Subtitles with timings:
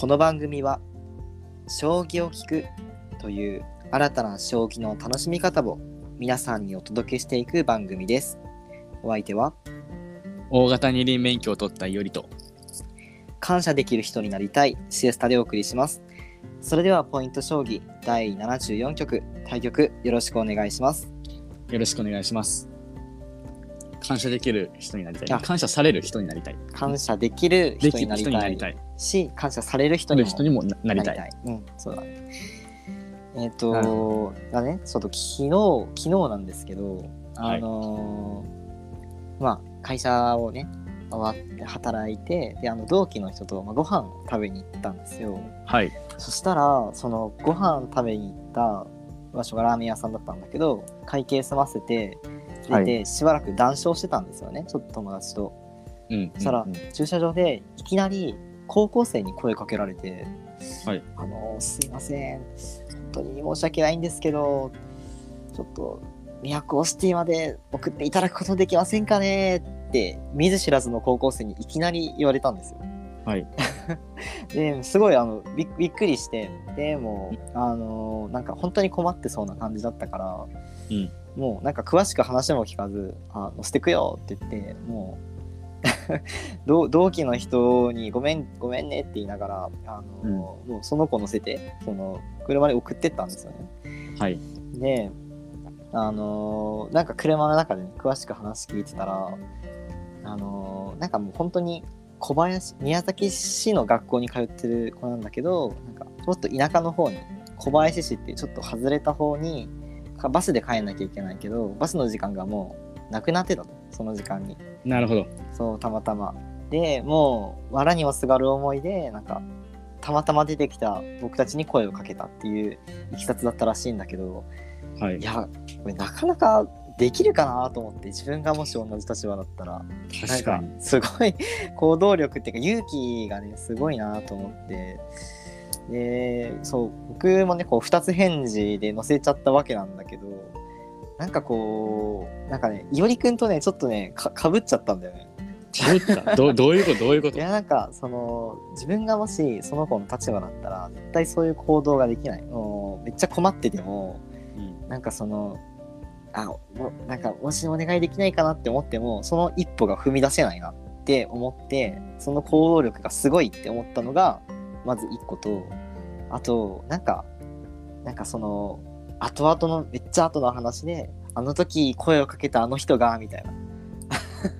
[0.00, 0.78] この番組は
[1.66, 2.64] 将棋を聞く
[3.20, 5.80] という新たな将棋の楽しみ方を
[6.20, 8.38] 皆さんにお届けしていく番組です。
[9.02, 9.54] お相手は
[10.50, 12.30] 大型二輪免許を取ったよりと。
[13.40, 16.00] 感謝できる人になりたいシエスタでお送りします。
[16.60, 21.12] それではポイント将棋第74局対局よろしくお願いします。
[21.70, 22.68] よろしくお願いします。
[24.06, 25.42] 感謝できる人になりたあい。
[25.42, 26.56] 感謝される人になりたい。
[26.72, 28.14] 感謝できる人にな
[28.46, 28.87] りたい。
[28.98, 31.30] し、感謝される人にも人にもななりたい。
[31.44, 32.30] うん、そうだね。
[33.34, 35.50] えっ、なるとほ、だね、ちょっと昨日、
[35.96, 37.04] 昨日なんですけど、
[37.36, 38.58] あのー
[39.40, 40.66] まあ、会社をね、
[41.10, 45.40] 終わって働いて、で、あの、同期の人と、まあ、ご飯食べに行ったんですよ。
[45.64, 45.92] はい。
[46.18, 48.86] そしたら、その、ご飯食べに行った
[49.32, 52.18] 場所がラーメン屋さんだったんだけど、会計済ませて、
[52.68, 55.52] 出て、しばらく談笑してたんですよね、ちょっと友達と。
[56.10, 56.30] うん。
[56.34, 58.34] そしたらうん駐車場でいきなり
[58.68, 60.26] 高校生に声かけられて
[60.86, 62.46] はい「あのすいません本
[63.12, 64.70] 当に申し訳ないんですけど
[65.54, 66.00] ちょっと
[66.42, 69.56] 都シティまで送っていただくことできませんかね?」
[69.88, 72.78] って見ず知らずの高校生にいきなり言われたんですよ。
[73.24, 73.46] はい。
[74.54, 75.42] ですごいあの
[75.78, 80.46] びっくりしてでもうあのなんか本当に困ってそうな感じだったから、
[80.90, 85.37] うんもうなんか詳しく話も聞かず「あ乗せてくよ」って言ってもう
[86.66, 93.56] 同同期の人にごめん「ごめんね」って言いながらあの、もうその子乗せてその車で送ってったんですよね。
[94.18, 94.38] はい。
[94.74, 95.10] で
[95.92, 99.28] あのなんか車の中で、ね、詳しく話聞いてたら
[100.24, 101.84] あのなんかもう本当に
[102.18, 107.18] 小林宮崎市の学校に通ってる子なんだけどなんかちょっと田舎の方に
[107.56, 109.68] 小林市ってちょっと外れた方に
[110.18, 112.76] かバスで帰んなきゃいけないけどバスの時間がも
[113.08, 115.26] うなくなってたとその時間になるほど。
[115.52, 116.34] そうたまたま
[116.70, 119.40] でもう藁にもすがる思いでなんか
[120.00, 122.78] たまたま出てきた僕たちに声をかけたっていう
[123.12, 124.44] いきさつだったらしいんだけど
[125.00, 125.22] はいい。
[125.22, 125.48] や
[125.82, 126.66] これなかなか
[126.98, 129.82] できるかなと思って自分がもし同じ立場だったら
[130.26, 130.68] 確かに。
[130.80, 131.34] すごい
[131.76, 134.98] 行動力っていうか勇気がねすごいなと思って
[135.90, 140.26] でそう僕もねこう2つ返事で載せちゃったわけなんだけど
[141.18, 145.28] なんかこうなんかねいおりくんとねちょっとねかかぶっちゃったんだよね。
[145.86, 146.36] どういった？
[146.36, 146.98] どうどういうこと？
[147.00, 147.36] どういうこと？
[147.36, 152.42] いやなんかその自分がもしその子の立場だったら絶対そういう行動ができない。
[152.42, 154.20] もうめっちゃ困ってても
[154.56, 154.88] うん。
[154.88, 155.58] なんかその
[156.32, 156.60] あも
[157.06, 160.74] なんかもしお願いできないかなって思ってもその一歩が踏み出せないなっ
[161.04, 164.40] て思ってその行動力がすごいって思ったのが
[164.86, 165.66] まず一個と
[166.30, 167.24] あとなんか
[168.04, 168.80] なんかその
[169.20, 173.44] 後々のめっちゃ後の話であの時声をかけたあの人がみたい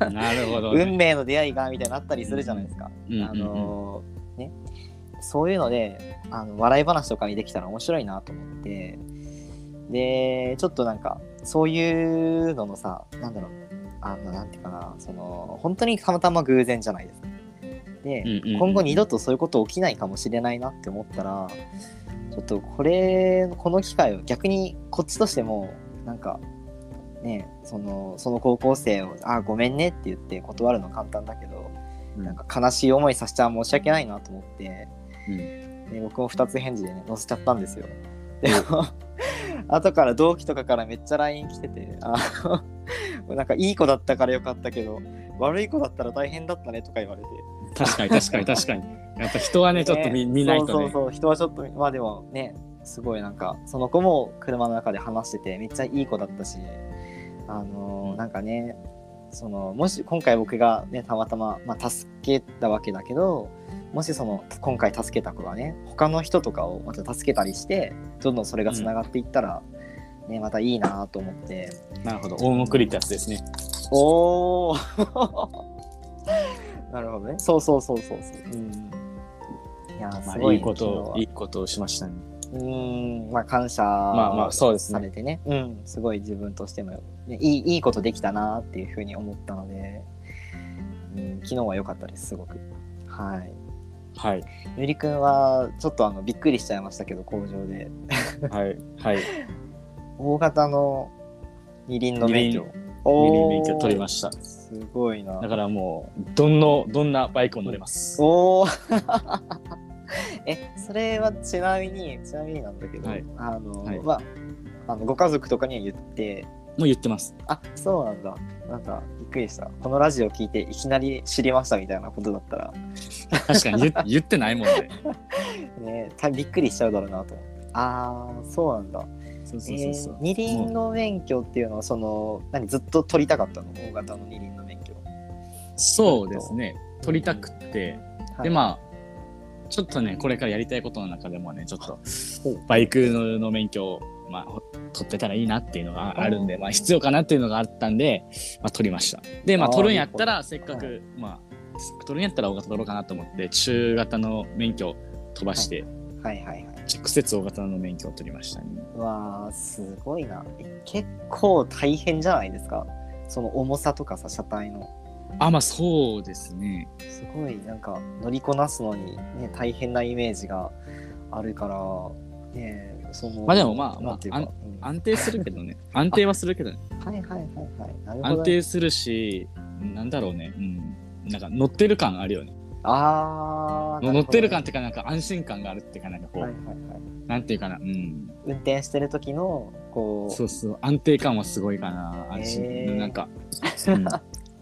[0.00, 0.10] な。
[0.10, 0.82] なるほどね。
[0.82, 2.90] 運命の出会いがみたいなのあったりするじゃないですか。
[3.10, 4.52] うんあのーね。
[5.20, 8.98] そういうのであの笑い話とかにできたら面白いなと思って。
[9.90, 13.50] でちょっとなんかそういうののさなんだろう。
[14.00, 14.94] あのなんていうかな。
[14.98, 17.28] その本当にたまたま偶然じゃないですか。
[18.04, 18.22] で、
[18.58, 21.48] 今後二度とそういうこと起きないかもしれないなって思ったら
[22.30, 25.72] ちょっとこれこの機会を逆にこっちとしても
[26.04, 26.40] なんか
[27.22, 31.70] ねそのその高校生を「あごめんね」って言って断るの簡単だけど、
[32.16, 34.88] うんなんか悲しい思いさせちゃ申し訳ないなと思って、
[35.28, 35.36] うん
[35.90, 37.86] で僕も2つ返事でね載せちゃったんですよ。
[38.42, 38.84] でも
[39.68, 42.14] 後から同期とかからめっちゃ LINE 来ててあ
[43.28, 45.00] のなんかいい子だったからよかったけど
[45.38, 47.28] 悪い子だったら大変だったねとか言われて。
[47.78, 48.82] 確かに確かに確かに。
[49.18, 50.72] やっぱ人はね、ちょっと見見ないとね。
[50.72, 56.58] そうそうそう人はちょっとまあでもねすごいなんかその子も車の中で話しててめっちゃいい子だったし
[57.46, 58.76] あのーなんかね
[59.30, 63.50] そのもし今回僕がねたまたま、まあ、助けたわけだけど
[63.92, 69.62] もしその今回助けた子がね他の人とかをまた助けたりしてどんどんそれがつながっていったら、
[70.28, 71.70] ねまたいいなと思って
[72.04, 72.36] なるほど。
[72.36, 73.42] 大送りってやつですね。
[73.90, 74.76] おお
[76.92, 78.72] なるほどねそうそうそうそうそう、うん、
[79.98, 82.14] いやまあ、すごいいいこといいことをしましたね。
[82.52, 90.02] うーん、まあ感謝まあまあそうですねされてね、うん、すごい自分としても、ね、いいいいことできたなっていうふうに思ったので、
[91.16, 92.56] うん、昨日は良かったです、すごく。
[93.06, 93.52] はい。
[94.16, 94.44] はい。
[94.76, 97.90] ゆりくんはちょっとあのびっくりしちゃいましたけど、工場で。
[98.50, 98.78] はい。
[98.98, 99.18] はい。
[100.18, 101.10] 大型の
[101.86, 102.64] 二輪の免許。
[102.64, 104.30] 二輪免許取りましした。
[104.30, 104.40] た。
[104.40, 105.48] すごいなだ。
[105.48, 108.20] からもう、どんの、どんなバイクも乗れます。
[108.22, 108.66] おお
[110.46, 114.20] えそれはちなみにちなみになんだけど、はいあの、はいまあ
[114.92, 116.46] あのご家族とかには言って
[116.78, 117.34] もう言ってます。
[117.46, 118.34] あそうなんだ
[118.70, 122.72] なんかびっくりしたこのラジオ聞いていきなり知りましたみたいなことだったら
[123.46, 124.88] 確かに言 言ってないもんね。
[125.80, 129.04] ねたびっくりしちゃうだろうなと思ってああそうなんだ
[129.48, 130.14] そうそうそうそう。
[130.14, 133.72] えー二輪の免許っていうのはその何ずっと取りたかったの？
[133.72, 134.94] 大型の二輪の免許。
[135.76, 136.74] そうですね。
[137.02, 137.98] 取りたくって、
[138.42, 141.98] であまあちょっとねこれからやりたいことの中でもねちょっと
[142.66, 144.00] バイクのの免許を、
[144.30, 144.60] まあ、ほ
[144.92, 148.24] 取ってたらいいなっていうのがあるんで、まあ、必要かなっていうのがあったんで、
[148.60, 149.22] まあ、取りました。
[149.44, 151.40] でまあ取るんやったらせっかく、まあ
[152.06, 154.96] 取るんやったら大型取ろうかなと思って中型の免許を
[155.34, 155.84] 飛ばして、
[156.24, 158.66] はいはいはい直接大型の免許を取りましたね。
[158.96, 160.44] うわあすごいな。
[160.58, 162.86] え結構大変じゃないですか？
[163.28, 164.88] その重さとかさ車体の。
[165.38, 166.88] あまあそうですね。
[166.98, 170.70] すごいなんか乗りこなすのにね大変なイメージが
[171.30, 171.76] あるから
[172.58, 174.48] ねえそのまあでもまあまあうん。
[174.80, 175.76] 安定するけどね。
[175.92, 176.78] 安定はするけどね。
[177.04, 177.94] はいはいはいはい。
[178.06, 179.46] なるほど安定するし
[179.94, 180.52] なんだろうね。
[180.56, 180.94] うん。
[181.28, 182.52] なんか乗ってる感あるよね
[182.90, 186.76] ああ乗ってる感っていうかなんか安心感があるっていうかなんかこう、はいはいはい。
[187.26, 188.30] なんていうかなうん。
[188.46, 192.94] 運転してる時のこうそうそう安定感はすごいかな安心、へー。
[192.96, 193.28] なんか、
[193.88, 194.06] うん。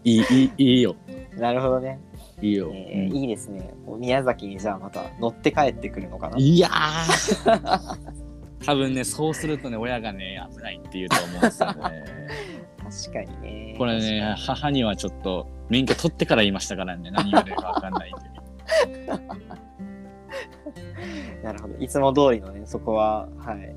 [0.03, 0.95] いいいいいいよ。
[1.37, 1.99] なるほどね、
[2.41, 3.15] いいよ、えーうん。
[3.15, 3.73] いいですね。
[3.99, 6.37] 宮崎にじゃあまた乗って帰ってくるのかな。
[6.37, 8.27] いやー。
[8.65, 12.05] 多分ねそうするとね親がね危ないって言うと思うんですよね
[12.89, 13.75] 確かにね。
[13.77, 18.21] これね母にはちょっと免許取ってから言いましたからね 何言われるか分かんないんで。
[21.43, 21.75] なるほど。
[21.77, 23.75] いつも通りのねそこははい。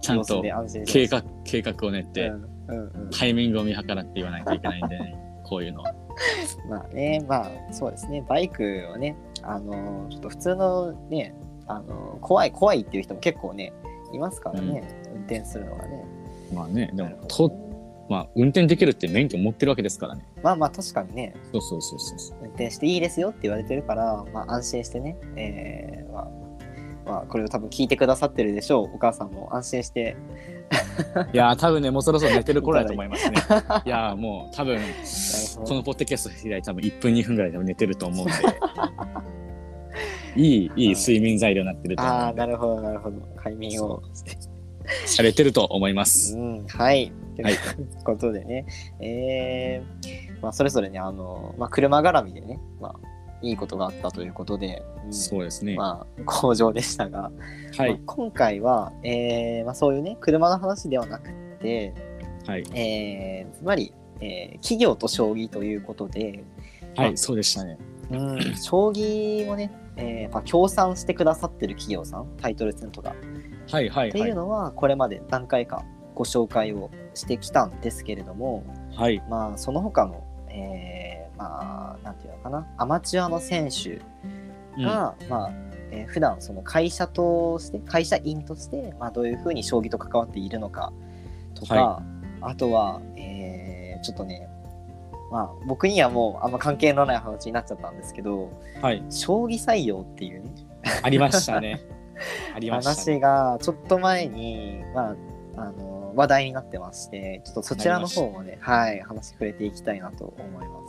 [0.00, 0.42] ちゃんと
[0.86, 3.10] 計画計画を練って、うんうんうん。
[3.10, 5.94] タイミングを見計らって言わないといけないんでねこういうのは。
[6.68, 11.34] まあね、まあそうですね、バイクはね、あのちょっと普通のね、
[11.66, 13.72] あの怖い怖いっていう人も結構ね、
[14.12, 14.82] いますからね、
[15.14, 16.04] 運転するのがね。
[16.52, 17.67] まあねでもと
[18.08, 20.26] まあ運転できるって免許持ってるわけですからね。
[20.42, 22.38] まあまあ確かにね、そうそうそうそうそう。
[22.42, 26.28] 運転していいですよって言われてるから、まあ安心してね、えーまあ、
[27.06, 30.16] まあこれを多分聞いてくださってるでしょう、お母さんも安心して、
[31.32, 33.36] いやー多分ねもうそろそろ寝てる頃だと思いますね。
[33.84, 35.66] いやーもう多分ほど。
[35.66, 38.32] このポッドキャスト開いて多分1分2分ぐらいでも寝てると思うんで。
[40.36, 42.40] いいいい睡眠材料になってると思ああ、うんで。
[42.40, 44.02] なるほど、なるほど、快眠を。
[44.14, 44.36] して。
[45.06, 46.36] されてると思います。
[46.36, 47.12] うん、はい。
[47.36, 48.66] とはいいうことでね、
[49.00, 52.94] えーまあ、それぞれね、あの、まあ、車絡みでね、まあ、
[53.42, 55.74] いいことがあったということで、うんそうですね。
[55.74, 57.30] まあ、好調でしたが、は
[57.78, 61.30] まあい今回は、えーまあ、そういうね、車の話ではなく
[61.60, 61.94] て、
[62.46, 62.64] はい。
[62.74, 66.44] えーつまり、えー企業と将棋ということで、
[66.96, 67.78] はいそうでしたね。
[68.10, 73.14] うん、将棋をね、えーやっぱ協賛してくださってる企業さん、タイトル戦とか、
[73.70, 75.84] はいはいってはいいうのはこれまで何回か
[76.14, 79.22] ご紹介をしてきたんですけれどもはい。
[79.28, 84.00] まあその他の、えーまあなんていうのかなアマチュアの選手
[84.76, 84.82] うん。
[84.82, 85.50] が、まあ
[85.90, 90.92] えー普段その会社として会社員として、まあ、どういうふうに将棋と関わっているのか
[91.54, 92.02] とか、は
[92.40, 94.48] あとは、えーちょっとね
[95.32, 98.50] まあ僕にはもうあんま関係のない話になっちゃったんですけど
[98.80, 99.04] はい。
[99.10, 100.50] 将棋採用っていうね。
[101.02, 101.84] ありましたね
[102.54, 102.96] ありましたね。
[102.96, 105.10] 話がちょっと前に、ま
[105.56, 110.80] あ、あの話題になってましてちょっとそちらの方もねはい話触れていきたいなと思いま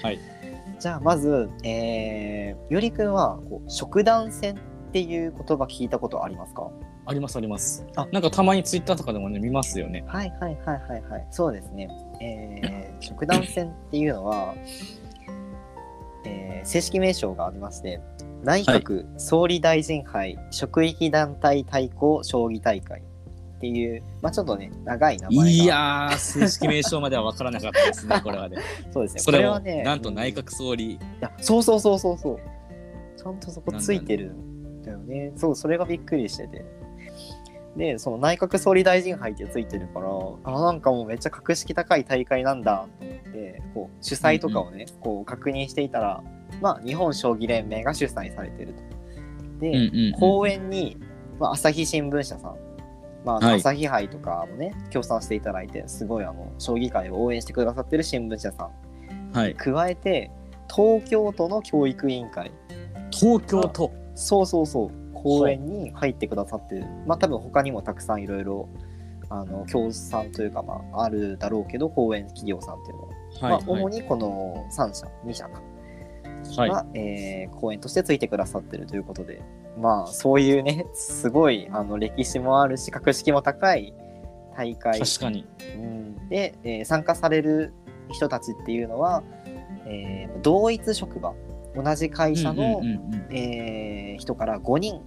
[0.00, 0.04] す。
[0.04, 0.18] はい。
[0.78, 6.70] じゃあまず、えー、よりくんはこう食団戦っていう言葉聞いたことありますか？
[7.06, 7.86] ありますあります。
[7.96, 8.06] あ。
[8.12, 10.04] なんかたまにツイッターとかでもね見ますよね。
[10.06, 11.26] はいはいはいはいはい。
[11.30, 11.88] そうですね、
[12.20, 14.54] えー、食団戦っていうのは、
[16.24, 18.00] えー正式名称がありまして
[18.42, 25.50] 内閣総理大臣杯職域団体対抗将棋大会っていう、まあ、ちょっとね長い名前が。
[25.50, 28.58] いやー正式名称までは分からなかったですね これはね。
[28.92, 29.20] そうですね。
[29.20, 30.92] それもこれはねなんと内閣総理。
[30.92, 32.38] いやそうそうそうそうそう。
[33.16, 35.32] ちゃんとそこついてるんだよね。
[35.36, 36.64] そうそれがびっくりしてて
[37.76, 40.08] でその内閣総理大臣杯ってついてるから
[40.44, 46.22] あなんかもうめっちゃ格式高い大会なんだと思ってこう主催とかをね、こう確認していたら
[46.60, 48.82] まあ日本将棋連盟が主催されてると。
[49.60, 50.96] で、うんうんうん公演に、
[51.38, 52.56] まあ、朝日新聞社さん
[53.24, 53.56] まあ、はい。
[53.56, 58.70] 朝日杯とかもね協賛していただいてすごいあの将棋界を応援してくださってる新聞社さ
[59.10, 59.32] ん。
[59.32, 59.54] はい。
[59.54, 60.30] 加えて
[60.72, 62.52] 東京都の教育委員会。
[63.10, 63.92] 東京都。
[64.14, 68.68] そうそうそう講演に入ってくださってるまあ多分他にもたくさんいろいろ
[69.30, 73.02] あの協賛というかまああるだろうけど講演企業さんっていうの。
[73.02, 75.62] は、はいまあ、主にこの3社2社か。
[76.58, 76.70] はい。
[76.70, 79.42] が、えー講演としてついてくださってるということで。
[79.80, 83.94] まあそういうねすごいあの歴史もあるし格式も高い
[84.56, 85.00] 大会。
[85.00, 85.46] 確かに。
[85.76, 86.28] うん。
[86.28, 87.72] で、えー参加される
[88.10, 89.22] 人たちっていうのは、
[89.86, 91.32] えー同一職場。
[91.76, 92.80] 同じ会社の、
[94.16, 95.02] 人から5人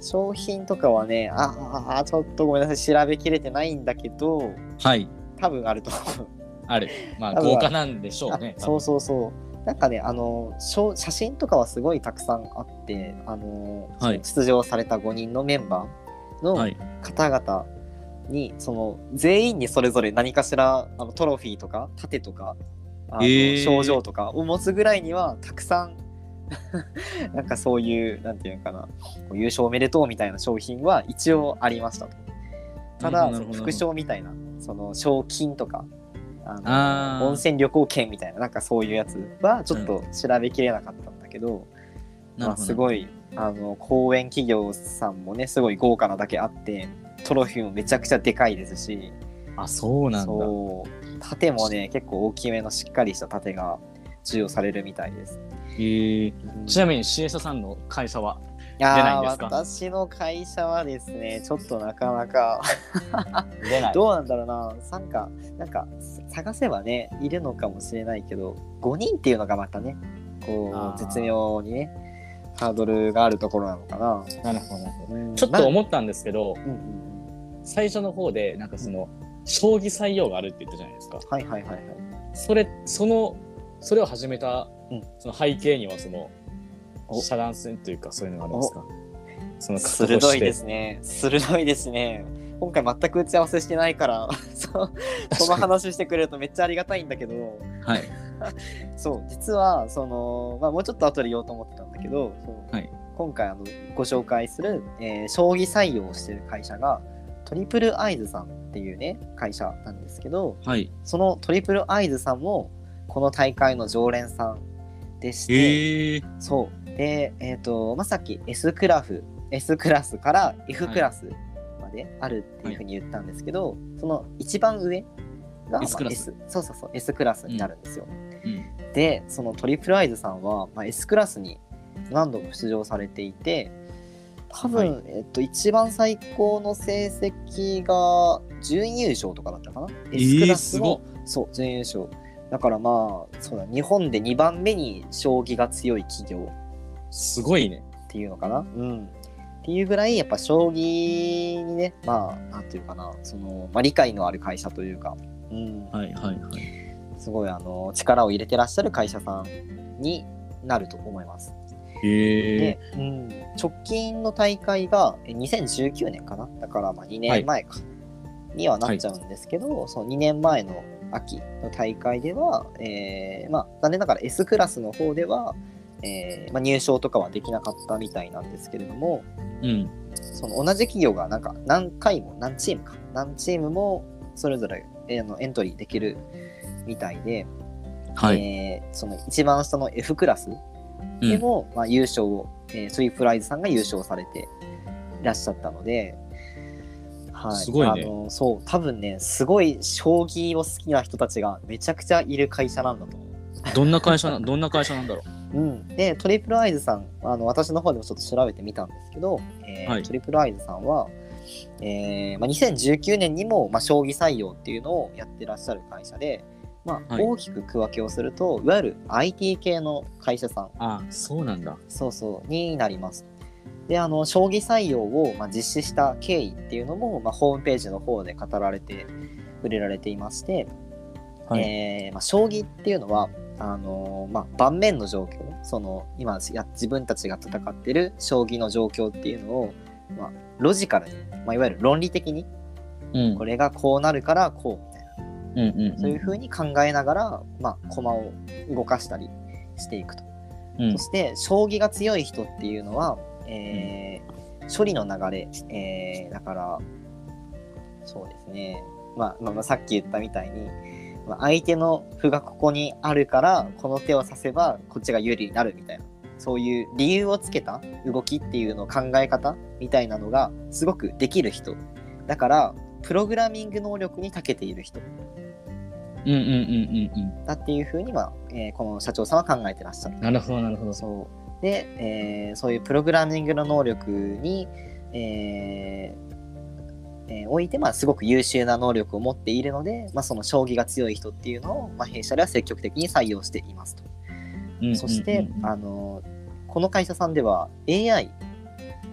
[0.00, 5.08] 商品とかはね、ああ、ちょっとごめんなさい、調べきれてないんだけど、はい。
[5.40, 6.26] 多分あると思う。
[6.66, 6.88] ある。
[7.18, 8.54] まあ、豪華なんでしょうね。
[8.58, 9.66] あそうそうそう。
[9.66, 16.76] なんかね、あの、写真とかはすごいたくさんあって、あの、はい出場された5人のメンバーのはい。
[17.02, 17.66] 方々
[18.28, 22.56] に、その、全員にそれぞれ何かしら、あのトロフィーとか、盾とか、
[23.10, 25.96] あのえー賞状とかを持つぐらいには、たくさん、
[27.34, 28.88] なんかそういう、なんていうのかな、
[29.32, 32.16] 優勝おめでとうみたいな商品は一応ありましたと。
[32.98, 35.84] ただ、その副賞みたいな、その賞金とか、
[36.44, 41.66] あの温泉旅行券みたいな、なんかそういうやつはちょっと調べきれなかったんだけど、
[42.38, 42.74] まあ、すい。
[42.74, 46.88] ごいあの公演企業さんもねすごい豪華なだけあって
[47.24, 49.12] トロフィーもめちゃくちゃでかいですし
[49.56, 50.26] あ、そうなんだ。
[50.26, 53.78] そう盾もね結構大きめのしっかりした盾が
[54.22, 55.40] 授与されるみたいです。
[55.78, 58.38] えーちなみに、シエサさんの会社は？
[58.78, 59.46] 出ないんですか？
[59.46, 62.60] 私の会社はですねちょっとなかなか
[63.62, 63.94] 出ない。
[63.94, 65.86] どうなんだろうな参加なんか
[66.28, 69.96] 探せばねいるのかもしれないけど5人っていうのがまたね
[70.46, 71.90] こう絶妙にね
[72.56, 74.24] ハードルがあるところなのかな。
[74.42, 75.14] なるほどなるほど。
[75.14, 77.08] うんちょっと思ったんですけど、うんうん
[77.64, 79.10] 最初の方で、なんかその、
[79.44, 81.18] 将棋採用があるって言ったじゃないですか。
[81.28, 81.82] はいはいはいはい。
[82.32, 83.36] それ、その、
[83.80, 86.30] それを始めたうん、その背景には、その、
[87.08, 87.20] お。
[87.22, 88.84] 遮断戦というか、そういうのがあるんですか？
[89.60, 90.98] その、鋭いですね。
[91.02, 92.24] 鋭いですね。
[92.60, 94.90] 今回全く打ち合わせしてないから、 そ
[95.48, 98.02] の話してくれるとめっちゃありがたいんだけど、はい。
[98.96, 102.74] そう、実は、その、まあ、もうちょっと後で言おうと思ってたんだけど、そう。
[102.74, 102.90] はい。
[103.16, 103.64] 今回あの
[103.96, 107.00] ご紹介する、えー将棋採用をしてる会社が、
[107.44, 110.90] トリプルアイズさんっていうね、会社なんですけど、はい。
[111.04, 112.70] そのトリプルアイズさんも、
[113.06, 114.58] この大会の常連さん
[115.20, 116.96] でして、ええそう。
[116.96, 121.30] で、えっ、と、まあ、さっき S クラフ、S クラスから F クラス
[121.80, 125.06] まであるっていうふうに言ったんですけど、その一番上が、
[125.70, 128.06] まあ S クラスそうそうそう、S クラスになるんですよ。
[128.44, 128.92] うん。
[128.92, 131.58] で、そのトリプルアイズさんは、まあ、S クラスに
[132.10, 133.70] 何度も出場されていて、
[134.48, 142.06] 多分、はいえっと、一番最高の成績が準優勝とかだったかな、?S クラスの、そう、準優勝。
[142.50, 146.50] だからまあ、そうだ、日本で2番目に将棋が強い企業
[147.10, 147.82] すごいね。
[148.04, 148.58] っていうのかな？
[148.60, 149.04] うん。
[149.04, 155.14] っていうぐらい、やっぱ将棋にね、まあ、なんていうかな、その、まあ、理解のある会社というか、
[155.50, 157.18] うん、はいはいはい。
[157.18, 160.24] すごい、あの、力を入れてらっしゃる会社さんに
[160.64, 161.52] なると思います。
[162.02, 163.28] へえで、うん、
[163.60, 166.48] 直近の大会がえ2019年かな？
[166.60, 167.76] だからまあ2年前か、
[168.54, 175.54] にはなっちゃうんですけど、その2年前の秋の大会では、えーまあ、残念ながら S クラスの方では、
[176.02, 179.22] えーまあ、入賞とかはできなかったみたいなんですけれども
[179.62, 179.90] うん。
[180.14, 186.16] その同じ企業がなんか何回も何チームか何チームもそれぞれえーあのエントリーできる
[186.86, 187.46] みたいで、
[188.14, 188.40] はい。
[188.40, 190.50] えーその一番下の F クラス
[191.20, 191.30] うん。
[191.30, 194.48] でも、まあ、優勝を、えー、スリープライズさんが優勝されて
[195.20, 196.16] いらっしゃったので、
[197.38, 198.02] はい、すごいね。
[198.04, 203.28] あのそう多分ねすごい将棋を好きな人たちがめちゃくちゃいる会社なんだと思う。
[203.74, 205.22] どんな会社な、 どんな会社なんだろ
[205.54, 205.58] う。
[205.60, 210.02] ん、でトリプルアイズさんあの私の方でもちょっと調べてみたんですけど、えーはい。
[210.02, 211.08] トリプルアイズさんは、
[211.80, 216.44] えーまあ、2019年にも、まあ、将棋採用っていうのをやってらっしゃる会社で、
[216.84, 217.24] まあ、はい。
[217.24, 220.70] 大きく区分けをすると、い、わゆる IT 系の会社さん。
[220.78, 221.76] あそうなんだ。
[221.88, 223.24] そうそうになります。
[223.88, 229.06] であの将棋採用を、まあ、実施した経緯っていうのも、まあ、ホームページの方で語られて
[229.56, 230.68] 触れられていまして、
[231.48, 231.62] はい。
[231.62, 239.74] えーまあ、将棋っていうのはあのーまあ、盤面の状況その今や自分たちが戦ってる将棋の状況っていうのを、
[240.16, 241.14] まあ、ロジカルに、
[241.44, 242.46] まあ、いわゆる論理的に
[243.14, 248.32] うんこれがこうなるからこうみたいなうんうんんそういうふうに考えながら、まあ、駒を
[248.70, 249.28] 動かしたり
[249.76, 250.22] していくと。
[250.78, 253.18] うんそして将棋が強い人っていうのは、
[253.48, 254.38] えー
[254.76, 256.78] 処理の流れ、えーだから
[258.04, 258.82] そうですね、
[259.16, 260.66] まあ、まあまあさっき言ったみたいに、
[261.26, 266.04] まあ、相手の歩がここにあるからこの手を指せばこっちが有利になるみたいな
[266.38, 271.74] そういう理由をつけた動きっていうの考え方みたいなのがすごくできる人
[272.26, 275.00] だからプログラミング能力に長けている人
[276.26, 276.50] うんうんうん
[277.16, 277.44] うんうん。
[277.44, 280.18] だっていうふうに、まあえーこの社長さんは考えてらっしゃる。
[280.18, 280.92] なるほどなるほど。
[280.92, 284.66] そうで、えーそういうプログラミングの能力に、
[285.12, 286.28] えー
[287.28, 294.04] えーおいて、まあ、すごく優秀な能力を持っているので、まあ、その将棋が強い人っていうのを、まあ、弊社では積極的に採用していますと。
[294.82, 296.22] うんそして、あの
[296.68, 298.30] この会社さんでは AI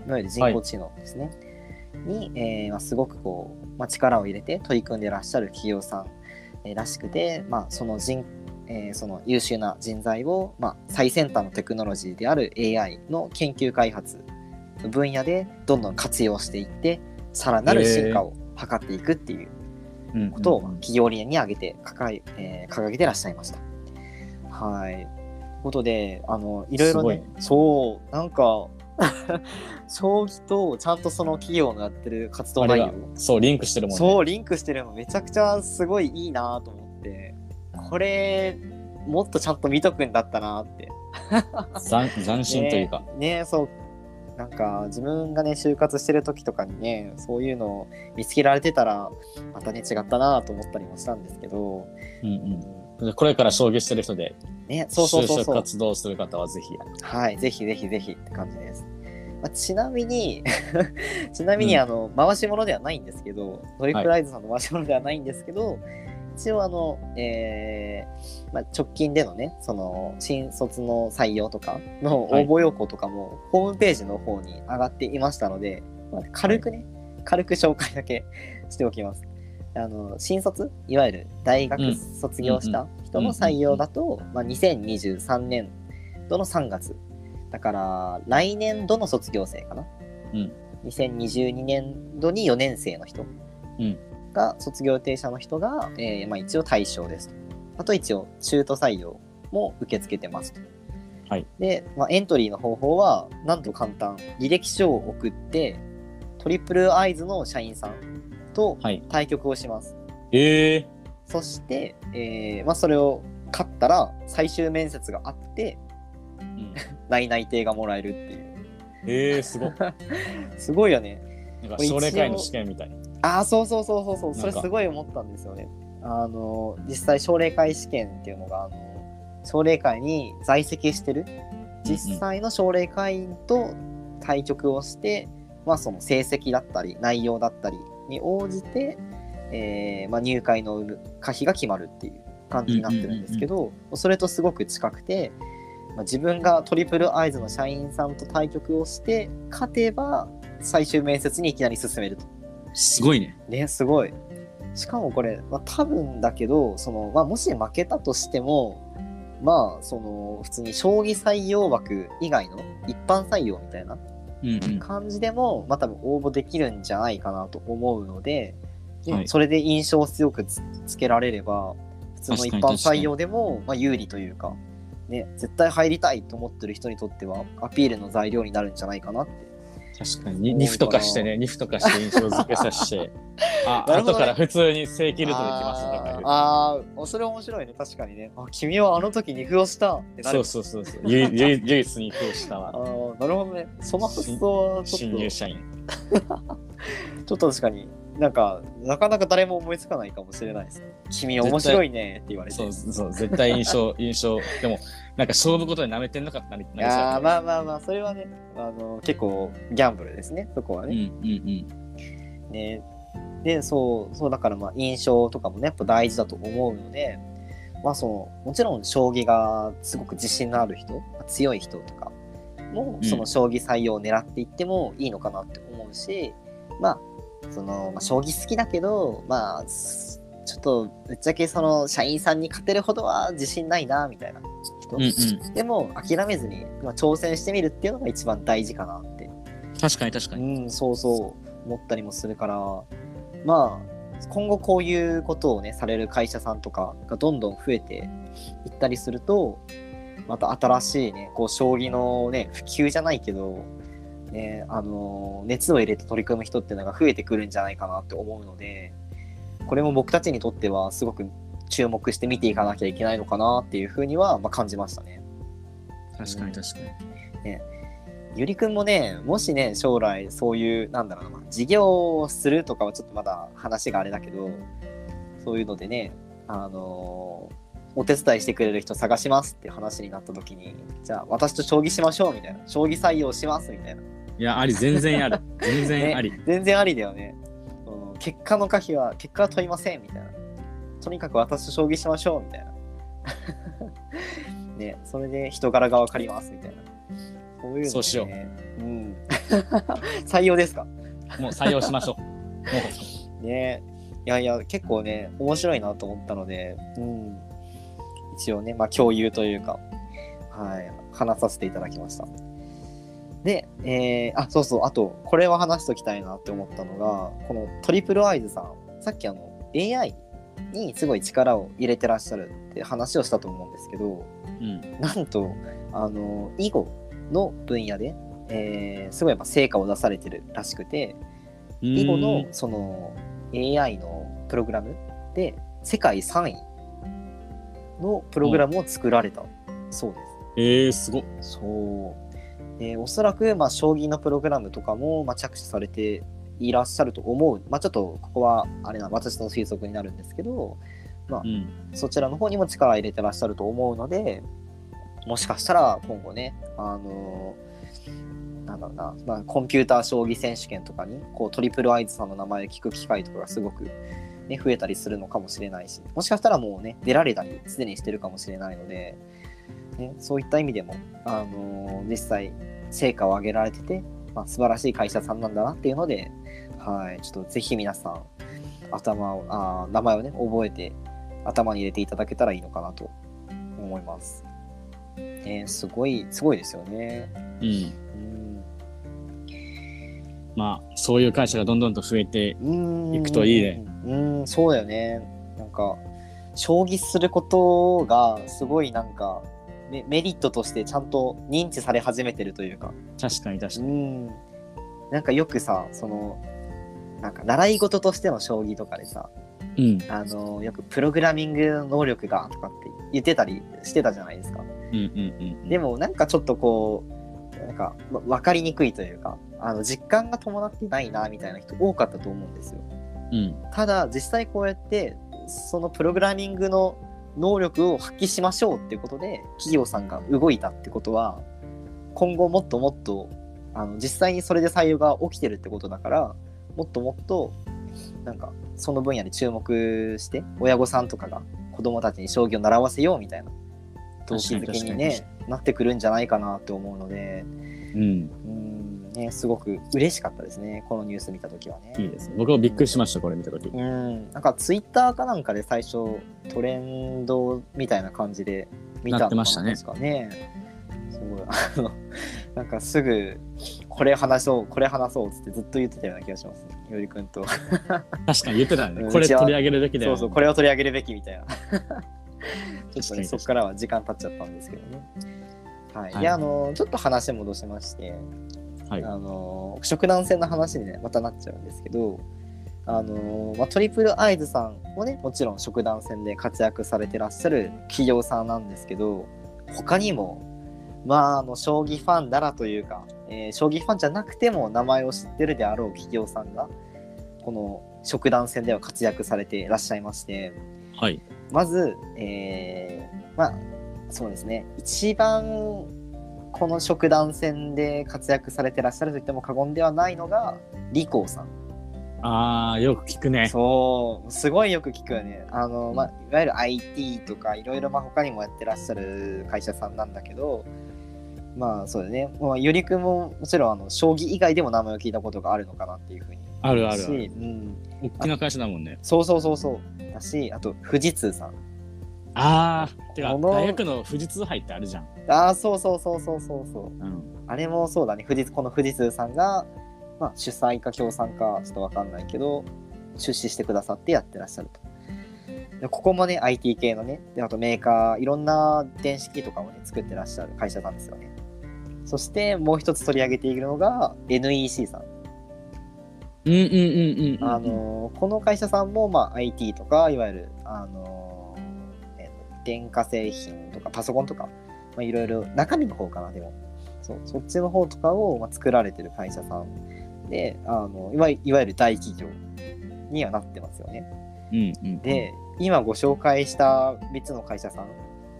[0.07, 1.31] いわゆる人工知能ですね、
[2.05, 6.07] に、えーまあ、すごくこう、まあ、力を入れて取り組んでらっしゃる企業さん、
[6.65, 8.23] えーらしくて、まあ、その人
[8.67, 14.23] えーその優秀な人材を、まあ、最先端のテクノロジーである AI の研究開発
[14.81, 16.99] の分野でどんどん活用していって
[17.33, 19.49] さらなる進化を図っていくっていう
[20.15, 23.59] うんことを企業理念に挙げて掲げ,、えー掲げてらっしゃいました。
[24.49, 24.93] はい。
[24.93, 25.07] という
[25.63, 28.69] ことで、あの、いろいろね、そう、なんか、
[29.89, 33.97] 将棋とちゃんとその企業のやってる活動内容、そう、リンクしてるもんね。
[33.97, 37.34] そう、リンクしてるのめちゃくちゃすごいいいなと思って、
[37.89, 38.57] これ、
[39.07, 40.89] もっとちゃんと見とくんだったなって。
[41.89, 43.03] 斬斬新というか。
[43.17, 43.69] ねねそう
[44.37, 49.09] なんか自分がね就活してる時とかにねそういうのを見つけられてたら
[49.53, 51.87] またね違ったなと思ったりもしたんですけど、
[52.21, 52.59] うん
[52.99, 53.13] うん。
[53.13, 54.35] これから将棋してる人で、
[54.67, 56.67] ねそうそうそう就職活動する方はぜひ。
[57.01, 58.85] はいぜひぜひぜひって感じです、
[59.41, 60.43] まあ、ちなみに
[61.33, 65.77] ちなみにうんあの、回し物ではないんですけどトリプルアイズさんの回し物ではないんですけど、
[66.37, 76.85] 一応あの、えーまあ、直近でのねその新卒の採用とかの応募要項とかも、ホームページの方に上がっていましたので、まあ、軽くね、
[77.23, 78.25] 軽く紹介だけ
[78.69, 79.23] しておきます。
[79.77, 85.69] あの新卒いわゆる大学うん卒業した人の採用だと、まあ、2023年
[86.29, 86.95] 度の3月。
[87.51, 89.85] だから来年度の卒業生かな、
[90.33, 90.51] うん。
[90.85, 93.25] 2022年度に4年生の人。
[93.79, 93.97] うん
[94.35, 97.35] が卒業予定者の人が、えーまあ、一応対象ですと。
[97.77, 99.19] あと一応中途採用
[99.51, 100.61] も受け付けてますと。
[101.27, 101.47] はい。
[101.57, 104.17] で、まあ、エントリーの方法はなんと簡単。
[104.39, 105.79] 履歴書を送って
[106.37, 107.93] トリプルアイズの社員さん
[108.53, 109.01] とはい。
[109.09, 109.97] 対局をします、
[110.31, 110.87] ええ
[111.25, 113.21] そして、えーまあ、それを
[113.51, 115.77] 勝ったら最終面接があって
[116.39, 116.73] うん。
[117.09, 118.55] 内内定がもらえるっていう。
[119.07, 119.71] ええすごい。
[120.57, 121.21] すごいよね。
[121.61, 123.04] なんか奨励会の試験みたい。
[123.21, 124.35] ああそうそうそうそうそう。
[124.35, 125.67] それすごい思ったんですよね。
[126.01, 131.25] あの実際奨励会試験っていうのがあの奨励会に在籍してる
[131.83, 133.73] 実際の奨励会員と
[134.21, 135.27] 対局をして、
[135.65, 137.77] まあその成績だったり内容だったり
[138.09, 138.97] に応じて、
[139.51, 140.83] えーまあ、入会の
[141.19, 142.13] 可否が決まるっていう
[142.49, 145.31] 感じになってるんですけど、それとすごく近くて、
[145.95, 150.27] まあ、自分がトリプルアイズの社員さんと対局をして勝てば
[150.61, 152.34] 最終面接にいきなり進めると。
[152.75, 153.35] すごいね。
[153.49, 154.13] ねすごい
[154.75, 158.81] しかもこれ、まあ、多分だけどその、まあ、もし負けたとしても
[159.41, 163.97] まあその普通に将棋採用枠以外の一般採用みたいな
[164.43, 164.79] うんうん。
[164.79, 168.53] 感じでも、まあ多分応募できるんじゃないかなと思うので、
[169.05, 171.75] ねはいそれで印象を強くつつけられれば
[172.15, 174.55] 普通の一般採用でも、まあ、有利というか、
[175.09, 179.31] ね、絶対入りたいと思ってる人にとってはアピールの材料になるんじゃないかなって
[179.97, 180.53] 確かに。
[180.53, 183.11] ニフとかしてね、ニフとかして印象付けさせて、
[183.65, 186.21] あ、ね後から普通に正規ルートで来ましたとか。
[186.23, 191.01] あーあーそれ面白いね確かにねあ君はあの時肉をしたってなるそうそうそうそう。
[191.05, 192.73] 唯唯唯一に封したあわ。
[193.15, 195.57] ーなるほどねその発想はちょ新っ入社員。
[195.87, 197.87] と ちょっと確かに
[198.19, 204.39] なんかなかなか誰も思いつかないかもしれないですね君面白いねって言われてそうそう、絶対印象、印象。
[204.61, 204.79] でも、
[205.17, 211.85] なんか勝負ことで舐めてんのかってなりいなりそうやーやけどまあまあまあそれはねあの結構ギャンブルですねそこはうんね、うんうん。
[212.51, 212.81] ね。
[213.43, 217.19] で、そう、そうだからまあ印象とかもね、やっぱ大事だと思うので、
[217.83, 222.11] まあその、もちろん将棋がすごく自信のある人、強い人とか
[222.73, 226.33] も、その将棋採用を狙っていってもいいのかなって思うし、
[226.81, 226.99] まあ、
[227.51, 234.41] その、まあ、将棋好きだけど、まあ、ちょっとぶっちゃけその社員さんに勝てるほどは自信ないなみたいな
[234.85, 235.53] 人、うんうん。
[235.53, 239.29] でも諦めずに、まあ、挑戦してみるっていうのが一番大事かなって
[239.79, 240.61] 確かに確かうに。
[240.65, 242.59] ん、そうそう思ったりもするから
[243.45, 243.95] まあ
[244.29, 248.09] 今後こういうことをねされる会社さんとかがどんどん増えて
[248.65, 249.59] いったりすると
[250.27, 253.63] また新しいねこう将棋のね普及じゃないけど、
[254.31, 258.93] ね、あの熱を入れて取り組む人っていうのが増えてくるんじゃないかなって思うので
[259.67, 261.29] これも僕たちにとってはすごく
[261.69, 265.21] 注目して見ていかなきゃいけないのかなっていうふうには、まあ、感じましたね。
[266.17, 267.15] 確かに確かに。
[268.35, 274.49] ゆりくんもね、もしね、将来そういう、なんだろうな、事業をするとかはちょっとまだ話があれだけど、
[275.43, 276.11] そういうのでね、
[276.47, 277.55] あのー
[277.97, 280.75] お手伝いしてくれる人探しますって話になった時に、
[281.05, 284.01] じゃあ私と将棋しましょうみたいな、将棋採用しますみたいな。
[284.37, 285.39] いや、あり、全然ある。
[285.61, 286.33] 全然あり。
[286.45, 287.35] 全然ありだよね。
[287.87, 290.23] うん結果の可否は、結果は問いませんみたいな。
[291.05, 292.73] とにかく私と将棋しましょうみたいな。
[294.77, 296.75] ね、それで人柄がわかりますみたいな。
[297.61, 298.81] そういうの、ね、そうしよう。
[298.81, 299.15] うん。
[300.25, 300.83] 採用ですか？
[301.39, 302.21] もう採用しましょう。
[303.43, 303.83] もね
[304.25, 307.39] いやいや、結構ね、面白いなと思ったので、うん。
[308.37, 309.79] 一応ね、まあ共有というか、
[310.49, 312.25] はい、話させていただきました。
[313.43, 320.15] で、えー、あ、そうそう、あと、これは話しときたいなって思ったのが、このトリプルアイズさん、さっきあの、AI
[320.75, 324.23] にすごい力を入れてらっしゃるって話をしたと思うんですけど、う。
[324.59, 324.99] うん。
[325.01, 325.49] なんと、
[325.93, 326.87] あの、囲碁
[327.31, 328.15] の分野で、
[328.49, 331.15] えーすごいやっぱ成果を出されてるらしくて、
[331.81, 333.13] 囲碁のその
[333.53, 334.95] AI のプログラム
[335.33, 336.55] で世界3位
[338.01, 339.43] のプログラムを作られた
[339.89, 340.21] そうです。
[340.57, 341.23] えー、すごっ。
[341.41, 342.15] そ
[342.77, 342.79] う。
[342.79, 346.23] で、おそらく、まあ、将棋のプログラムとかも、まあ、着手されて
[346.59, 347.61] いらっしゃると思う。
[347.69, 350.77] まあ、ちょっと、ここは、あれな、私の推測になるんですけど、
[351.29, 351.67] うん。
[351.93, 354.43] そちらの方にも力を入れてらっしゃると思うので、
[355.25, 357.55] もしかしたら今後ね、あの
[358.65, 363.83] なんだろうな、まあ、コンピューター将棋選手権とかにこうトリプルアイズさんの名前を聞く機会とかがすごく、
[364.47, 369.17] ね、増えたりするのかもしれないしもしかしたらもうね出られたりすでにしてるかもしれないので、
[369.97, 372.51] ね、そういった意味でも、あの実際
[372.91, 376.31] 成果を上げられてて、まあ、素晴らしい会社さんなんだなっていうので、
[376.85, 378.23] はい、ちょっとぜひ皆さん
[378.91, 380.93] 頭をあー名前をね覚えて
[381.43, 383.09] 頭に入れていただけたらいいのかなと
[383.77, 384.43] 思います。
[385.17, 387.31] ね、すごいすごいですよね。
[387.61, 387.67] うん。
[387.67, 388.05] うん
[390.55, 393.83] まあ、そういう会社がどんどんと増えて、うん行くといいね。
[394.05, 395.21] うん、そうだよね。
[395.57, 395.97] なんか、
[396.55, 399.43] 将棋することがすごいなんか、
[399.91, 403.91] メメリットとしてちゃんと認知され始めてるというか、確かに確かうに。
[403.91, 404.27] ん。
[405.11, 406.41] なんかよくさ、その、
[407.21, 409.29] なんか習い事としての将棋とかでさ、
[409.77, 409.99] うん。
[410.09, 412.75] あの、よくプログラミング能力がとかって
[413.13, 414.61] 言ってたりしてたじゃないですか。
[414.61, 415.69] うんうんうん。
[415.69, 417.15] でもなんかちょっとこう
[417.65, 422.79] なんかわ分かりにくいというかあの実感が伴ってないなみたいな人多かったと思うんですよ
[423.31, 423.55] うん。
[423.71, 425.15] ただ実際こうやって
[425.47, 426.97] そのプログラミングの
[427.37, 431.39] 能力を発揮しましょうっていうことで企業さんが動いたってことは
[432.13, 433.29] 今後もっともっと
[433.73, 436.35] あの実際にそれで採用が起きてるってことだから
[436.75, 437.53] もっともっと
[438.23, 443.51] なんかその分野に注目して親御さんとかが子供たちに将棋を習わせようみたいな
[444.27, 447.45] 動機づけにねなってくるんじゃないかなって思うので
[447.95, 448.01] うん。
[448.01, 448.85] うん
[449.15, 451.95] ねすごく嬉しかったですねこのニュース見た時はね。
[451.97, 452.35] いいですね。
[452.37, 453.67] 僕もびっくりしました、これ見たとき。
[453.67, 458.67] うん、なんかツイッターかなんかで最初トレンドみたいな感じで
[459.03, 460.51] 見たのなってましたね確かね。
[461.11, 461.91] すごいあの
[462.55, 463.39] なんかすぐ
[463.95, 466.87] これ話そうこれ話そうっつってずっと言ってたような気がしますね。
[466.89, 467.41] よりくんと。
[467.43, 469.01] 確かに言ってたね。
[469.01, 470.11] うんこれ取り上げるべきだよ。
[470.11, 471.45] そうそうこれを取り上げるべきみたいな。
[472.93, 475.01] ちょっとねそこからは時間経っちゃったんですけどね。
[475.93, 476.13] はい。
[476.13, 478.13] はいいやあのちょっと話戻しまして。
[478.89, 479.03] はい。
[479.03, 482.19] あの食団戦の話にねまたなっちゃうんですけど
[482.85, 489.25] あの、まあ、トリプルアイズさんもねもちろん食団戦で活躍されてらっしゃる企業さんなんですけど
[489.73, 490.41] 他にも
[491.05, 496.69] まああの将棋ファンならというか、えー将棋ファンじゃなくても名前を知ってるであろう企業さんが
[497.43, 500.53] この食団戦では活躍されていらっしゃいまして
[500.97, 501.21] はい。
[501.51, 503.53] まず、えーまあ
[504.09, 504.65] そうですね。
[504.77, 505.43] 一番
[506.51, 510.57] この食団戦で活躍されてらっしゃると言っても過言ではないのが
[510.93, 511.47] リコーさん。
[512.21, 513.49] ああ、よく聞くね。
[513.49, 514.31] そう。
[514.31, 515.45] すごいよく聞くよね。
[515.51, 520.63] あの、まあ、いわゆる IT とかいろいろまあ他にもやってらっしゃる会社さんなんだけど
[521.57, 526.41] まあそうだね、まあ、ゆりくんももちろんあの将棋以外でも名前を聞いたことがあるのかなっていうふうに。
[526.61, 527.13] あるあるあしる。
[527.13, 528.97] うん、大きな会社だもんね。
[529.01, 530.13] そうそうそうそう。
[530.13, 531.53] だしあと富士通さん。
[532.37, 535.07] ああ、てか、大学の富士通杯ってあるじゃん。
[535.29, 536.83] ああそうそうそうそうそうそう。
[536.85, 537.23] うん。
[537.47, 538.25] あれもそうだね。
[538.27, 539.65] 富士この富士通さんが、
[540.19, 542.63] まあ、主催か協賛かちょっとわかんないけど
[543.17, 544.79] 出資してくださってやってらっしゃると。
[545.79, 551.34] でここもね IT 系のねであとメーカーいろんな電子機器とかをね作ってらっしゃる会社なんですよね
[552.05, 555.03] そしてもう一つ取り上げているのが NEC さん
[556.45, 557.43] うんうんうんうんうん。
[557.43, 561.57] あのこの会社さんも、まあ、IT とかいわゆる、あの
[562.17, 564.49] えー電化製品とかパソコンとか、ま
[565.01, 566.51] あ、いろいろ中身の方かなでも
[567.03, 572.27] そうそっちの方とかを、まあ、作られてる会社さんであのいわいわゆる大企業
[573.11, 574.03] にはなってますよね。
[574.51, 574.99] うんうん。
[575.01, 577.87] で今ご紹介した3つの会社さん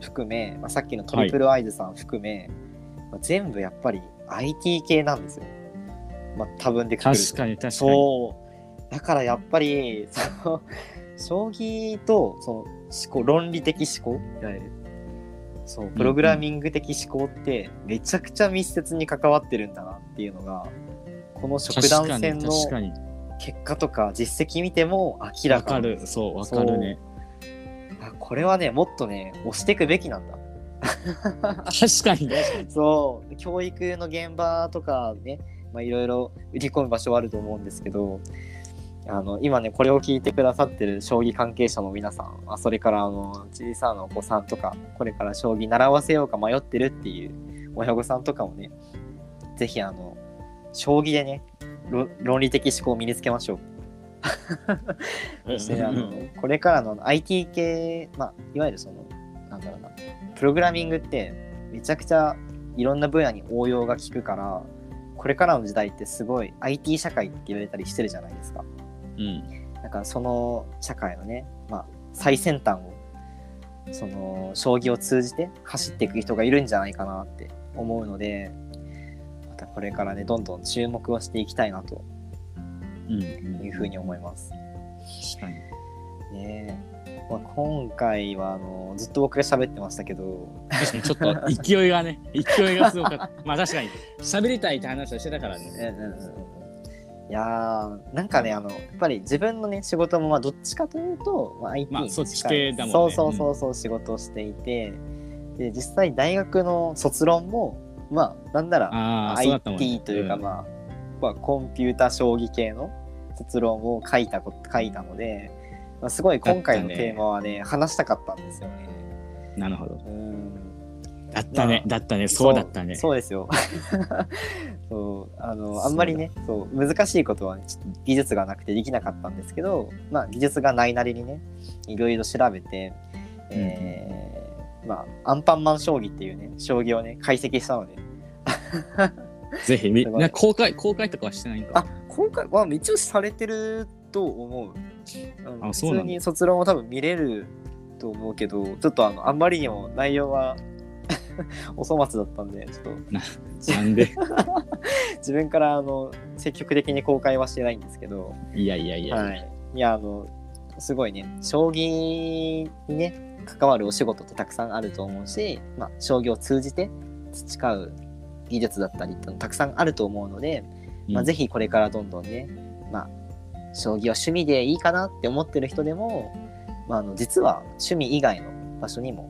[0.02, 2.50] 含め、まあ、さっきのトリプルアイズさん含め、
[3.16, 5.46] まあ、全部やっぱり IT 系なんですよ。
[6.38, 7.72] まあ、多分で確かに確かに。
[7.72, 8.36] そ
[8.90, 8.94] う。
[8.94, 10.62] だからやっぱり、その、
[11.18, 12.70] 将棋と、その、思
[13.10, 14.20] 考、論理的思考。
[15.66, 20.68] そう、プログラミング的思考って、めちゃくちゃ密接に関わってるんだなっていうのが、
[21.36, 22.52] この職団戦の。
[23.38, 25.82] 結果とか実績見ても明らわかる。
[25.82, 26.98] かなんですそう、わかるね。
[28.02, 30.38] あこれはね、もっとね、押していくべきなんだ。
[30.86, 32.30] 確かに。
[32.70, 35.40] そう教育の現場とかね
[35.74, 38.20] まあいろいろ売り込む場所はあると思うんですけど
[39.08, 48.72] あの今ねこれを聞いてくださってる将棋関係者の皆さんあそれからあの小さなお子さんとかこれから将棋習わせようか迷ってるっていう親御さんとかもね
[49.58, 50.18] ぜひあの
[50.74, 51.44] 将棋でね
[51.90, 53.60] ろ論理的思考を身につけましょう。
[55.46, 59.06] そしてあのこれからの IT 系、まあ、いわゆるその
[59.56, 59.90] なんだろうな
[60.36, 61.34] プログラミングって
[61.72, 62.36] めちゃくちゃ
[62.78, 64.64] いろんな分野に応用が効くから
[65.18, 68.64] これからの時代ってすごい IT 社会って言われたりしてるじゃないですか
[69.18, 69.74] うん。
[69.82, 72.94] だからその社会のね、まあ、最先端を
[73.92, 78.52] その将棋を通じて走っていく人がいるんじゃないかなって思うので
[79.50, 82.04] またこれからねどんどん注目をしていきたいなと
[83.08, 83.22] うん。
[83.22, 84.50] いうふうに思います。
[85.38, 85.54] 確かに。
[86.40, 86.95] ねえ
[87.30, 90.48] まあ、今回はあのずっと僕が喋ってましたけど。
[90.70, 93.30] 確かにちょっと勢いがね、 勢いがすごかった。
[93.44, 95.70] まあ確かに、喋りたいって話をしてたからうんね。
[95.80, 96.56] うんうんうん。
[97.28, 102.52] いやーなんかねあのやっぱり自分のね仕事もまあどっちかというと、まあ、IT に近い。
[102.52, 102.92] 系だもんね。
[102.92, 104.94] そうそうそうそう仕事をしていて、
[105.58, 107.78] で実際大学の卒論も
[108.12, 109.36] まあなんなら。
[109.38, 110.42] IT というか、ん。
[110.42, 110.66] まあ、
[111.20, 112.92] まあコンピュータ将棋系の
[113.36, 115.52] 卒論を書いたこ書いたので、
[116.02, 118.88] まあ、すごい今回のテーマはね話したかったんですよね。
[119.58, 119.96] なるほど。
[120.06, 120.62] うん
[121.34, 122.96] だったね、だったね、そうだったね。
[122.96, 123.50] そうですよ。
[124.88, 131.42] そうあのあんまりねそう難しいことは、ね、ちょっと技術がなくてできなかったんですけど、まあ、技術がないなりにね
[131.88, 132.94] いろいろ調べて、
[133.50, 137.96] えーまあ、アンパンマン将棋っていうね将棋をね解析したので
[139.66, 141.80] ぜひ、み公開、公開とかはしてないんか？
[141.80, 144.70] あ今回は一応されてると思う。
[144.70, 147.46] うんあそうなんだ普通に卒論を多分見れる
[148.00, 150.56] と思うけどちょっとあのあんまりにも内容は
[151.76, 152.84] お粗末だったんでちょっ
[153.66, 154.10] となんで？
[155.20, 159.16] 自分からあの積極的に公開はしてないんですけど、いやいやいや。
[159.16, 160.28] はい、いやあの
[160.78, 166.90] すごいね将棋にね関わるお仕事ってたくさんあると思うし、まあ、将棋を通じて
[167.34, 167.94] 培う
[168.50, 170.64] 技術だったりっていうのたくさんあると思うので、
[171.10, 172.48] まあ、ぜひこれからどんどんね、
[172.92, 173.10] まあ、
[173.76, 176.34] 将棋は趣味でいいかなって思ってる人でも、
[176.88, 178.50] まあ、あの実は趣味以外の
[178.82, 179.30] 場所にも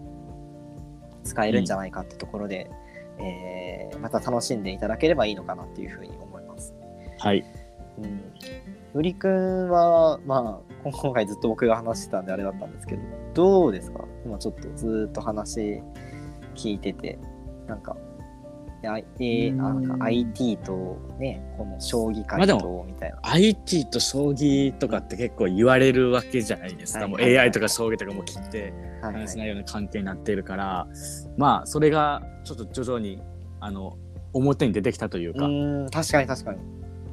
[1.24, 2.70] 使えるんじゃないかってところで、
[3.18, 6.76] えーまた楽しんでいただければいいのかなっていうふうに思います。
[7.18, 7.44] はい。
[7.98, 8.22] うん。
[8.94, 13.02] よりくんは、まあ、今回ずっと僕が話してたんであれだったんですけど、
[13.34, 14.06] どうですか？
[14.26, 15.82] 今ちょっとずーっと話
[16.56, 17.18] 聞いてて、
[17.68, 17.96] なんか、
[18.94, 23.20] んか IT とね、この将棋界とみたいな。
[23.24, 27.08] IT と将棋とかって結構言われるわけじゃないですか。
[27.08, 30.88] もうはいはいはい AI とか将棋とかも切ってはいはい話せないような関係になっているから、
[31.38, 33.22] まあそれがちょっと徐々に
[33.60, 33.98] あの
[34.34, 36.60] 表に出てきたといううか、ーん、確かに確かに。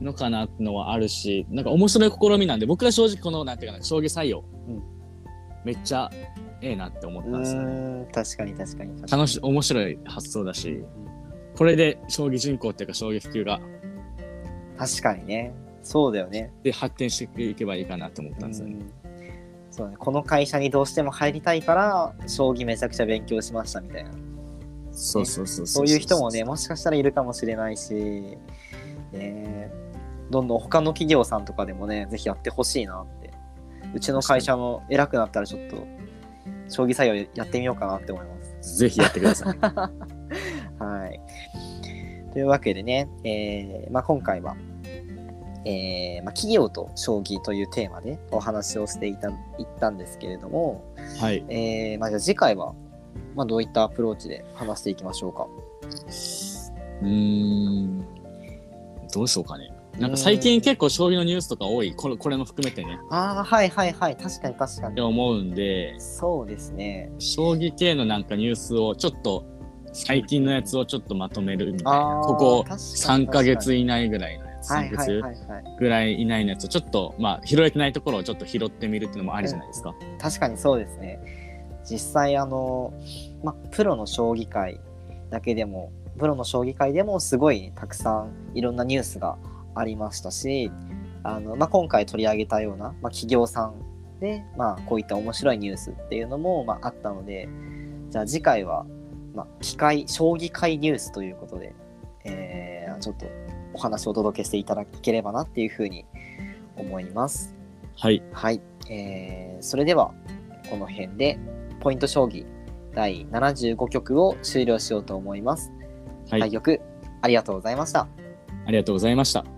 [0.01, 4.83] のかなのはあるし、なんか面白い試みなんで、僕は正直このなんていうかな将棋採用、うん
[5.65, 6.11] めっちゃ
[6.61, 8.09] ええなって思っうたんですよね。
[8.13, 9.13] 確かに確かに確かに。
[9.13, 10.83] 楽しい面白い発想だし、
[11.57, 13.61] これで将棋人口っていうか将棋普及が
[14.79, 15.55] 確かにね。
[15.83, 16.53] そうだよね。
[16.63, 18.75] で発展していけばいいかなと思ったんですよね。
[19.05, 19.13] うん
[19.73, 24.11] そうね、この会社にどうしても入りたいから将棋めちゃくちゃ勉強しましたみたいな
[24.93, 27.95] そうそうそうそういう人もねもしかしたらいるかもしれないし、
[29.13, 29.71] ね、
[30.31, 33.31] どんどん他の企業さんとかでもねぜひやってほしいなって
[33.95, 35.87] うちの会社も偉くなったらちょっと
[36.69, 38.77] 将棋採用やってみようかなって思います。
[38.77, 39.57] ぜひやってください。
[40.83, 41.21] はい。
[42.33, 44.57] というわけでね、えーまあ、今回は、
[45.65, 50.85] えーまあ、企業と将棋というテーマでお話をしていたいったんですけれども、
[51.21, 51.45] はい。
[51.49, 52.75] えーまあ、じゃあ次回は、
[53.35, 55.47] まあ、どういったアプローチで話していきましょうか？
[57.03, 58.05] うーん。
[59.13, 59.71] どうしようかね。
[59.99, 61.95] なんか最近結構将棋のニュースとか多い。
[61.95, 62.99] これこれも含めてね。
[63.11, 64.17] ああ、はいはいはい。
[64.17, 64.93] 確かに確かに。
[64.93, 67.13] って思うんで、そうですね。
[67.19, 69.45] 将棋系のなんかニュースをちょっと、
[69.93, 72.21] 最近のやつをちょっとまとめるみたいあな。
[72.23, 74.71] ーここ確かに3ヶ月以内ぐらいのやつ。
[74.71, 75.35] 3はいはいヶはいはい。
[75.65, 79.95] 月ぐらい以内のやつをちょっと、まあ、拾えてないところをちょっと拾ってみるっていうのもありじゃないですか。
[80.19, 81.19] 確かにそうですね。
[81.85, 82.93] 実際あの、
[83.43, 84.81] ま、プロの将棋界
[85.31, 89.37] だけでもプロの将棋界でもすごいたくさんいろんなニュースが
[89.75, 90.71] ありましたし
[91.25, 93.75] あの、ま、今回取り上げたような、ま、企業さん
[94.21, 97.49] で、まあ、こういった面白いニュースっていうのも、まあ、あったので
[98.11, 98.87] じゃあ次回は、
[99.35, 101.75] ま、機械将棋界ニュースということで、
[102.25, 103.27] えーちょっと
[103.75, 106.05] お話をお届けしていただければなっていうふうに
[106.77, 107.57] 思います。
[107.97, 108.23] はい。
[108.33, 110.13] はい、えーそれでは
[110.71, 111.39] この辺で
[111.81, 112.47] ポイント将棋
[112.95, 115.73] 第75局を終了しようと思います。
[116.31, 116.41] はい。
[116.41, 116.81] 対局
[117.21, 118.09] ありがとうございました。
[118.67, 119.52] ありがとうございました。